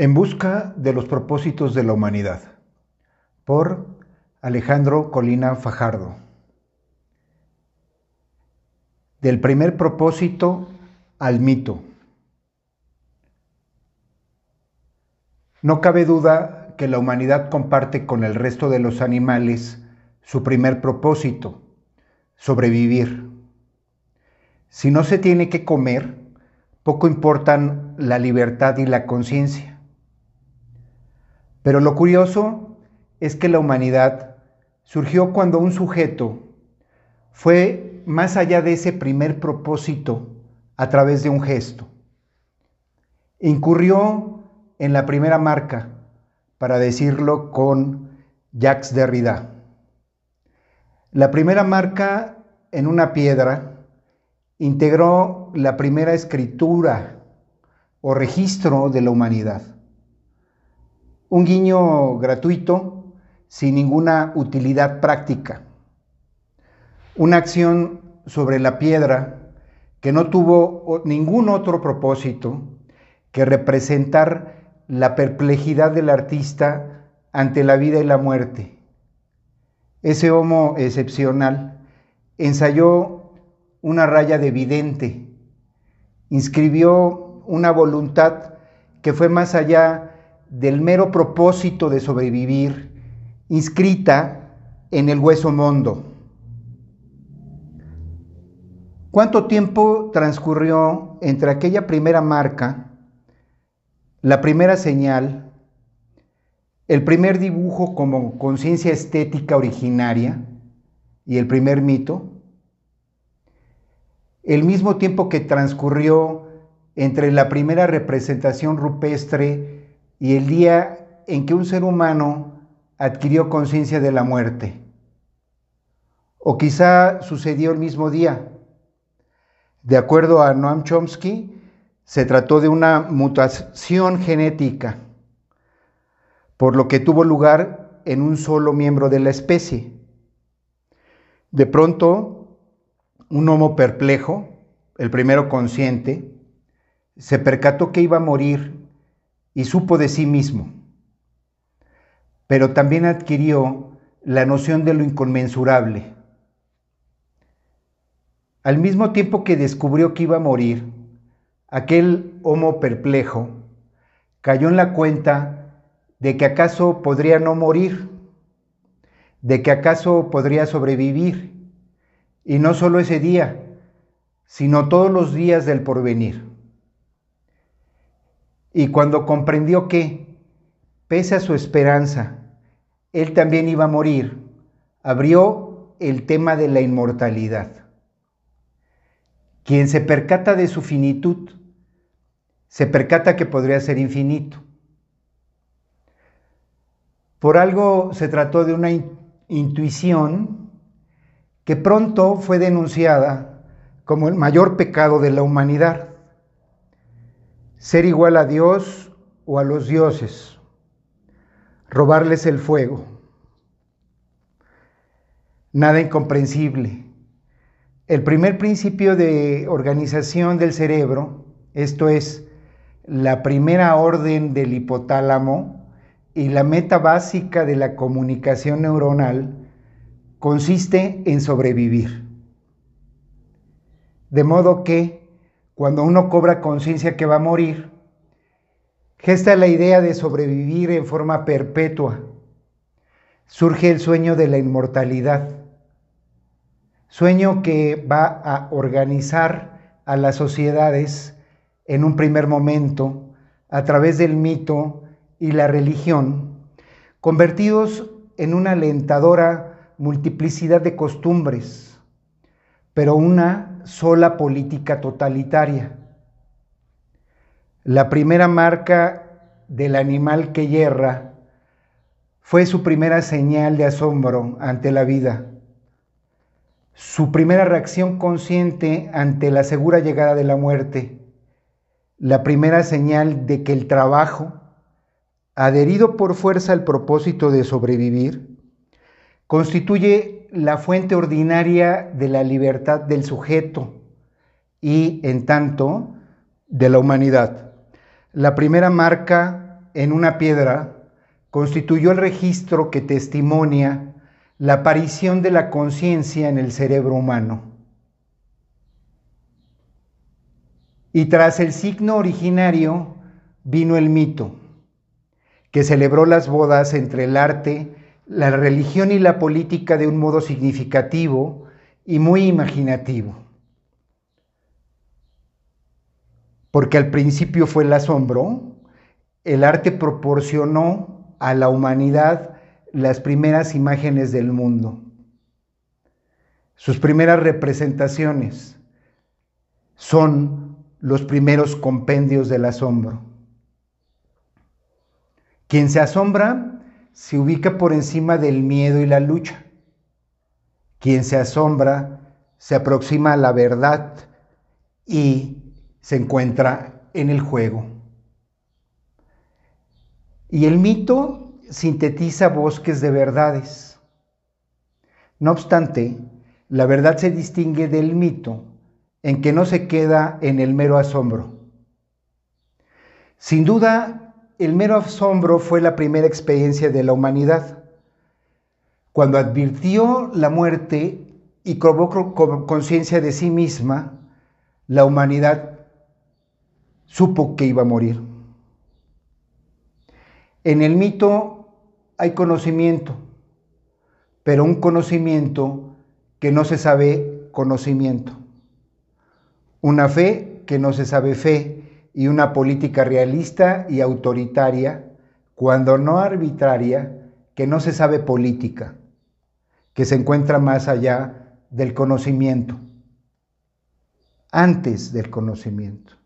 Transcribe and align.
En 0.00 0.14
busca 0.14 0.74
de 0.76 0.92
los 0.92 1.06
propósitos 1.06 1.74
de 1.74 1.82
la 1.82 1.92
humanidad, 1.92 2.40
por 3.44 3.84
Alejandro 4.40 5.10
Colina 5.10 5.56
Fajardo. 5.56 6.14
Del 9.20 9.40
primer 9.40 9.76
propósito 9.76 10.68
al 11.18 11.40
mito. 11.40 11.82
No 15.62 15.80
cabe 15.80 16.04
duda 16.04 16.76
que 16.78 16.86
la 16.86 17.00
humanidad 17.00 17.50
comparte 17.50 18.06
con 18.06 18.22
el 18.22 18.36
resto 18.36 18.70
de 18.70 18.78
los 18.78 19.00
animales 19.00 19.82
su 20.22 20.44
primer 20.44 20.80
propósito, 20.80 21.60
sobrevivir. 22.36 23.28
Si 24.68 24.92
no 24.92 25.02
se 25.02 25.18
tiene 25.18 25.48
que 25.48 25.64
comer, 25.64 26.20
poco 26.84 27.08
importan 27.08 27.96
la 27.98 28.20
libertad 28.20 28.78
y 28.78 28.86
la 28.86 29.04
conciencia. 29.04 29.77
Pero 31.68 31.80
lo 31.80 31.94
curioso 31.94 32.78
es 33.20 33.36
que 33.36 33.50
la 33.50 33.58
humanidad 33.58 34.36
surgió 34.84 35.34
cuando 35.34 35.58
un 35.58 35.70
sujeto 35.70 36.38
fue 37.30 38.02
más 38.06 38.38
allá 38.38 38.62
de 38.62 38.72
ese 38.72 38.94
primer 38.94 39.38
propósito 39.38 40.30
a 40.78 40.88
través 40.88 41.22
de 41.22 41.28
un 41.28 41.42
gesto. 41.42 41.86
Incurrió 43.38 44.44
en 44.78 44.94
la 44.94 45.04
primera 45.04 45.36
marca, 45.36 45.90
para 46.56 46.78
decirlo 46.78 47.50
con 47.50 48.12
Jacques 48.52 48.94
Derrida. 48.94 49.50
La 51.12 51.30
primera 51.30 51.64
marca 51.64 52.38
en 52.72 52.86
una 52.86 53.12
piedra 53.12 53.84
integró 54.56 55.52
la 55.54 55.76
primera 55.76 56.14
escritura 56.14 57.16
o 58.00 58.14
registro 58.14 58.88
de 58.88 59.02
la 59.02 59.10
humanidad 59.10 59.77
un 61.28 61.44
guiño 61.44 62.18
gratuito 62.18 63.04
sin 63.48 63.74
ninguna 63.74 64.32
utilidad 64.34 65.00
práctica. 65.00 65.62
Una 67.16 67.38
acción 67.38 68.00
sobre 68.26 68.58
la 68.58 68.78
piedra 68.78 69.52
que 70.00 70.12
no 70.12 70.30
tuvo 70.30 71.02
ningún 71.04 71.48
otro 71.48 71.80
propósito 71.80 72.62
que 73.32 73.44
representar 73.44 74.82
la 74.86 75.14
perplejidad 75.14 75.90
del 75.90 76.08
artista 76.08 77.04
ante 77.32 77.64
la 77.64 77.76
vida 77.76 77.98
y 78.00 78.04
la 78.04 78.16
muerte. 78.18 78.78
Ese 80.02 80.30
homo 80.30 80.74
excepcional 80.78 81.86
ensayó 82.38 83.32
una 83.82 84.06
raya 84.06 84.38
de 84.38 84.50
vidente, 84.50 85.28
inscribió 86.30 87.42
una 87.46 87.70
voluntad 87.70 88.54
que 89.02 89.12
fue 89.12 89.28
más 89.28 89.54
allá 89.54 90.17
del 90.50 90.80
mero 90.80 91.10
propósito 91.10 91.90
de 91.90 92.00
sobrevivir, 92.00 92.90
inscrita 93.48 94.54
en 94.90 95.08
el 95.08 95.18
hueso 95.18 95.52
mondo. 95.52 96.04
¿Cuánto 99.10 99.46
tiempo 99.46 100.10
transcurrió 100.12 101.18
entre 101.22 101.50
aquella 101.50 101.86
primera 101.86 102.20
marca, 102.20 102.90
la 104.22 104.40
primera 104.40 104.76
señal, 104.76 105.50
el 106.88 107.04
primer 107.04 107.38
dibujo 107.38 107.94
como 107.94 108.38
conciencia 108.38 108.92
estética 108.92 109.56
originaria 109.56 110.44
y 111.24 111.38
el 111.38 111.46
primer 111.46 111.82
mito? 111.82 112.32
El 114.42 114.64
mismo 114.64 114.96
tiempo 114.96 115.28
que 115.28 115.40
transcurrió 115.40 116.46
entre 116.96 117.30
la 117.32 117.48
primera 117.48 117.86
representación 117.86 118.76
rupestre 118.76 119.77
y 120.18 120.36
el 120.36 120.46
día 120.46 121.06
en 121.26 121.46
que 121.46 121.54
un 121.54 121.64
ser 121.64 121.84
humano 121.84 122.60
adquirió 122.98 123.48
conciencia 123.48 124.00
de 124.00 124.12
la 124.12 124.24
muerte. 124.24 124.82
O 126.38 126.58
quizá 126.58 127.22
sucedió 127.22 127.70
el 127.70 127.78
mismo 127.78 128.10
día. 128.10 128.48
De 129.82 129.96
acuerdo 129.96 130.42
a 130.42 130.54
Noam 130.54 130.82
Chomsky, 130.82 131.54
se 132.04 132.24
trató 132.24 132.60
de 132.60 132.68
una 132.68 133.00
mutación 133.00 134.20
genética, 134.20 134.98
por 136.56 136.74
lo 136.74 136.88
que 136.88 137.00
tuvo 137.00 137.22
lugar 137.22 138.00
en 138.04 138.22
un 138.22 138.36
solo 138.36 138.72
miembro 138.72 139.08
de 139.10 139.20
la 139.20 139.30
especie. 139.30 139.92
De 141.50 141.66
pronto, 141.66 142.58
un 143.28 143.48
homo 143.48 143.76
perplejo, 143.76 144.48
el 144.96 145.10
primero 145.10 145.48
consciente, 145.48 146.34
se 147.16 147.38
percató 147.38 147.92
que 147.92 148.00
iba 148.00 148.16
a 148.16 148.20
morir 148.20 148.87
y 149.58 149.64
supo 149.64 149.98
de 149.98 150.08
sí 150.08 150.24
mismo, 150.24 150.72
pero 152.46 152.74
también 152.74 153.04
adquirió 153.04 153.90
la 154.22 154.46
noción 154.46 154.84
de 154.84 154.94
lo 154.94 155.02
inconmensurable. 155.02 156.14
Al 158.62 158.78
mismo 158.78 159.10
tiempo 159.10 159.42
que 159.42 159.56
descubrió 159.56 160.14
que 160.14 160.22
iba 160.22 160.36
a 160.36 160.38
morir, 160.38 160.84
aquel 161.66 162.38
homo 162.44 162.78
perplejo 162.78 163.48
cayó 164.42 164.68
en 164.68 164.76
la 164.76 164.92
cuenta 164.92 165.82
de 166.20 166.36
que 166.36 166.44
acaso 166.44 167.02
podría 167.02 167.40
no 167.40 167.56
morir, 167.56 168.08
de 169.42 169.60
que 169.60 169.72
acaso 169.72 170.30
podría 170.30 170.66
sobrevivir, 170.66 171.68
y 172.44 172.60
no 172.60 172.74
solo 172.74 173.00
ese 173.00 173.18
día, 173.18 173.60
sino 174.46 174.88
todos 174.88 175.10
los 175.10 175.34
días 175.34 175.66
del 175.66 175.82
porvenir. 175.82 176.44
Y 178.72 178.88
cuando 178.88 179.26
comprendió 179.26 179.88
que, 179.88 180.38
pese 181.06 181.34
a 181.34 181.40
su 181.40 181.54
esperanza, 181.54 182.38
él 183.12 183.32
también 183.32 183.68
iba 183.68 183.84
a 183.84 183.88
morir, 183.88 184.38
abrió 185.02 185.94
el 186.00 186.26
tema 186.26 186.56
de 186.56 186.68
la 186.68 186.80
inmortalidad. 186.80 187.86
Quien 189.64 189.88
se 189.88 190.00
percata 190.00 190.54
de 190.54 190.68
su 190.68 190.82
finitud, 190.82 191.50
se 192.68 192.86
percata 192.86 193.36
que 193.36 193.46
podría 193.46 193.80
ser 193.80 193.98
infinito. 193.98 194.62
Por 197.38 197.56
algo 197.56 198.12
se 198.12 198.28
trató 198.28 198.64
de 198.64 198.74
una 198.74 198.90
intuición 199.48 200.70
que 201.64 201.76
pronto 201.76 202.36
fue 202.36 202.58
denunciada 202.58 203.62
como 204.04 204.28
el 204.28 204.34
mayor 204.34 204.76
pecado 204.76 205.20
de 205.20 205.30
la 205.30 205.42
humanidad 205.42 206.07
ser 207.78 208.04
igual 208.04 208.36
a 208.36 208.44
Dios 208.44 209.12
o 209.46 209.58
a 209.58 209.64
los 209.64 209.88
dioses, 209.88 210.58
robarles 211.88 212.44
el 212.46 212.58
fuego. 212.58 213.04
Nada 215.72 216.00
incomprensible. 216.00 217.04
El 218.08 218.24
primer 218.24 218.58
principio 218.58 219.16
de 219.16 219.66
organización 219.68 220.58
del 220.58 220.72
cerebro, 220.72 221.44
esto 221.74 222.08
es, 222.08 222.44
la 223.06 223.42
primera 223.42 223.94
orden 223.96 224.54
del 224.54 224.72
hipotálamo 224.74 225.86
y 226.34 226.48
la 226.48 226.64
meta 226.64 226.98
básica 226.98 227.64
de 227.64 227.76
la 227.76 227.96
comunicación 227.96 228.82
neuronal, 228.82 229.68
consiste 230.38 231.22
en 231.26 231.40
sobrevivir. 231.40 232.24
De 234.30 234.44
modo 234.44 234.84
que 234.84 235.17
cuando 235.78 236.02
uno 236.02 236.28
cobra 236.28 236.60
conciencia 236.60 237.16
que 237.16 237.24
va 237.24 237.36
a 237.36 237.38
morir, 237.38 237.88
gesta 239.16 239.54
la 239.54 239.68
idea 239.68 240.00
de 240.00 240.12
sobrevivir 240.12 240.90
en 240.90 241.06
forma 241.06 241.44
perpetua. 241.44 242.18
Surge 243.46 243.88
el 243.88 244.00
sueño 244.00 244.34
de 244.34 244.48
la 244.48 244.58
inmortalidad, 244.58 245.50
sueño 247.06 247.62
que 247.62 247.94
va 247.94 248.26
a 248.26 248.66
organizar 248.72 250.00
a 250.04 250.16
las 250.16 250.34
sociedades 250.34 251.38
en 251.84 252.02
un 252.02 252.16
primer 252.16 252.48
momento 252.48 253.36
a 253.68 253.84
través 253.84 254.18
del 254.18 254.34
mito 254.34 255.04
y 255.38 255.52
la 255.52 255.68
religión, 255.68 256.58
convertidos 257.20 258.10
en 258.36 258.52
una 258.52 258.72
alentadora 258.72 259.92
multiplicidad 259.96 260.80
de 260.80 260.96
costumbres, 260.96 262.00
pero 262.94 263.14
una 263.14 263.77
sola 263.88 264.36
política 264.36 265.00
totalitaria. 265.00 265.96
La 267.84 268.10
primera 268.10 268.46
marca 268.46 269.40
del 269.66 269.96
animal 269.96 270.52
que 270.52 270.68
hierra 270.68 271.32
fue 272.40 272.66
su 272.66 272.82
primera 272.82 273.22
señal 273.22 273.78
de 273.78 273.86
asombro 273.86 274.58
ante 274.60 274.92
la 274.92 275.04
vida, 275.04 275.46
su 276.92 277.32
primera 277.32 277.64
reacción 277.64 278.18
consciente 278.18 279.10
ante 279.14 279.50
la 279.50 279.64
segura 279.64 280.00
llegada 280.00 280.34
de 280.34 280.44
la 280.44 280.56
muerte, 280.56 281.18
la 282.18 282.42
primera 282.42 282.82
señal 282.82 283.46
de 283.46 283.62
que 283.62 283.72
el 283.72 283.86
trabajo, 283.86 284.60
adherido 285.54 286.16
por 286.16 286.34
fuerza 286.34 286.72
al 286.72 286.84
propósito 286.84 287.50
de 287.50 287.64
sobrevivir, 287.64 288.57
constituye 289.48 290.46
la 290.52 290.76
fuente 290.76 291.14
ordinaria 291.14 292.02
de 292.14 292.28
la 292.28 292.44
libertad 292.44 293.00
del 293.00 293.24
sujeto 293.24 293.94
y, 294.80 295.20
en 295.24 295.46
tanto, 295.46 296.14
de 296.68 296.90
la 296.90 296.98
humanidad. 296.98 297.72
La 298.32 298.54
primera 298.54 298.90
marca 298.90 299.80
en 299.94 300.12
una 300.12 300.36
piedra 300.36 300.98
constituyó 301.50 302.10
el 302.12 302.18
registro 302.18 302.90
que 302.90 303.00
testimonia 303.00 304.14
la 304.58 304.74
aparición 304.74 305.40
de 305.40 305.50
la 305.50 305.70
conciencia 305.70 306.50
en 306.50 306.58
el 306.58 306.70
cerebro 306.70 307.14
humano. 307.14 307.62
Y 311.10 311.24
tras 311.26 311.58
el 311.58 311.72
signo 311.72 312.16
originario 312.16 313.16
vino 313.64 313.96
el 313.96 314.10
mito, 314.10 314.56
que 315.70 315.84
celebró 315.84 316.26
las 316.26 316.48
bodas 316.48 316.92
entre 316.92 317.24
el 317.24 317.38
arte, 317.38 317.94
la 318.28 318.50
religión 318.50 319.10
y 319.10 319.18
la 319.18 319.38
política 319.38 319.96
de 319.96 320.06
un 320.06 320.18
modo 320.18 320.40
significativo 320.40 321.64
y 322.04 322.18
muy 322.18 322.44
imaginativo. 322.44 323.34
Porque 326.70 326.98
al 326.98 327.10
principio 327.10 327.66
fue 327.66 327.84
el 327.84 327.92
asombro, 327.92 328.76
el 329.44 329.64
arte 329.64 329.90
proporcionó 329.90 331.34
a 331.38 331.54
la 331.54 331.70
humanidad 331.70 332.56
las 332.92 333.20
primeras 333.20 333.74
imágenes 333.74 334.30
del 334.30 334.52
mundo, 334.52 335.02
sus 336.74 336.98
primeras 337.00 337.40
representaciones 337.40 338.78
son 339.96 340.76
los 341.00 341.22
primeros 341.22 341.74
compendios 341.74 342.48
del 342.48 342.66
asombro. 342.66 343.20
Quien 345.66 345.90
se 345.90 346.00
asombra 346.00 346.77
se 347.18 347.36
ubica 347.36 347.78
por 347.78 347.92
encima 347.92 348.38
del 348.38 348.62
miedo 348.62 349.00
y 349.00 349.06
la 349.06 349.18
lucha. 349.18 349.64
Quien 351.00 351.24
se 351.24 351.36
asombra 351.36 352.36
se 352.58 352.76
aproxima 352.76 353.32
a 353.32 353.36
la 353.36 353.50
verdad 353.50 354.14
y 355.04 355.74
se 356.00 356.14
encuentra 356.14 357.10
en 357.14 357.28
el 357.28 357.40
juego. 357.40 357.86
Y 360.48 360.66
el 360.66 360.78
mito 360.78 361.58
sintetiza 361.68 362.50
bosques 362.50 363.00
de 363.00 363.10
verdades. 363.10 363.98
No 365.40 365.50
obstante, 365.50 366.18
la 366.68 366.86
verdad 366.86 367.16
se 367.16 367.32
distingue 367.32 367.88
del 367.88 368.14
mito 368.14 368.64
en 369.24 369.42
que 369.42 369.52
no 369.52 369.66
se 369.66 369.88
queda 369.88 370.38
en 370.40 370.60
el 370.60 370.72
mero 370.72 370.98
asombro. 370.98 371.58
Sin 373.38 373.64
duda, 373.64 374.27
el 374.58 374.74
mero 374.74 374.96
asombro 374.96 375.60
fue 375.60 375.80
la 375.80 375.94
primera 375.94 376.26
experiencia 376.26 376.90
de 376.90 377.04
la 377.04 377.12
humanidad. 377.12 377.84
Cuando 379.12 379.38
advirtió 379.38 380.30
la 380.34 380.50
muerte 380.50 381.24
y 381.62 381.76
provocó 381.76 382.66
conciencia 382.66 383.20
de 383.20 383.32
sí 383.32 383.50
misma, 383.50 384.18
la 384.88 385.04
humanidad 385.04 385.78
supo 387.06 387.54
que 387.54 387.66
iba 387.66 387.82
a 387.82 387.86
morir. 387.86 388.20
En 390.64 390.82
el 390.82 390.96
mito 390.96 391.68
hay 392.16 392.32
conocimiento, 392.32 393.14
pero 394.42 394.64
un 394.64 394.80
conocimiento 394.80 395.96
que 396.40 396.50
no 396.50 396.64
se 396.64 396.78
sabe 396.78 397.48
conocimiento. 397.52 398.32
Una 399.80 400.08
fe 400.08 400.62
que 400.66 400.80
no 400.80 400.92
se 400.92 401.06
sabe 401.06 401.34
fe 401.34 401.87
y 402.18 402.26
una 402.26 402.52
política 402.52 403.04
realista 403.04 403.86
y 403.88 404.00
autoritaria, 404.00 405.04
cuando 405.54 405.98
no 405.98 406.18
arbitraria, 406.18 407.30
que 407.54 407.68
no 407.68 407.78
se 407.78 407.92
sabe 407.92 408.18
política, 408.18 408.96
que 409.92 410.04
se 410.04 410.16
encuentra 410.16 410.58
más 410.58 410.88
allá 410.88 411.54
del 411.70 411.94
conocimiento, 411.94 412.76
antes 414.50 415.12
del 415.12 415.30
conocimiento. 415.30 416.17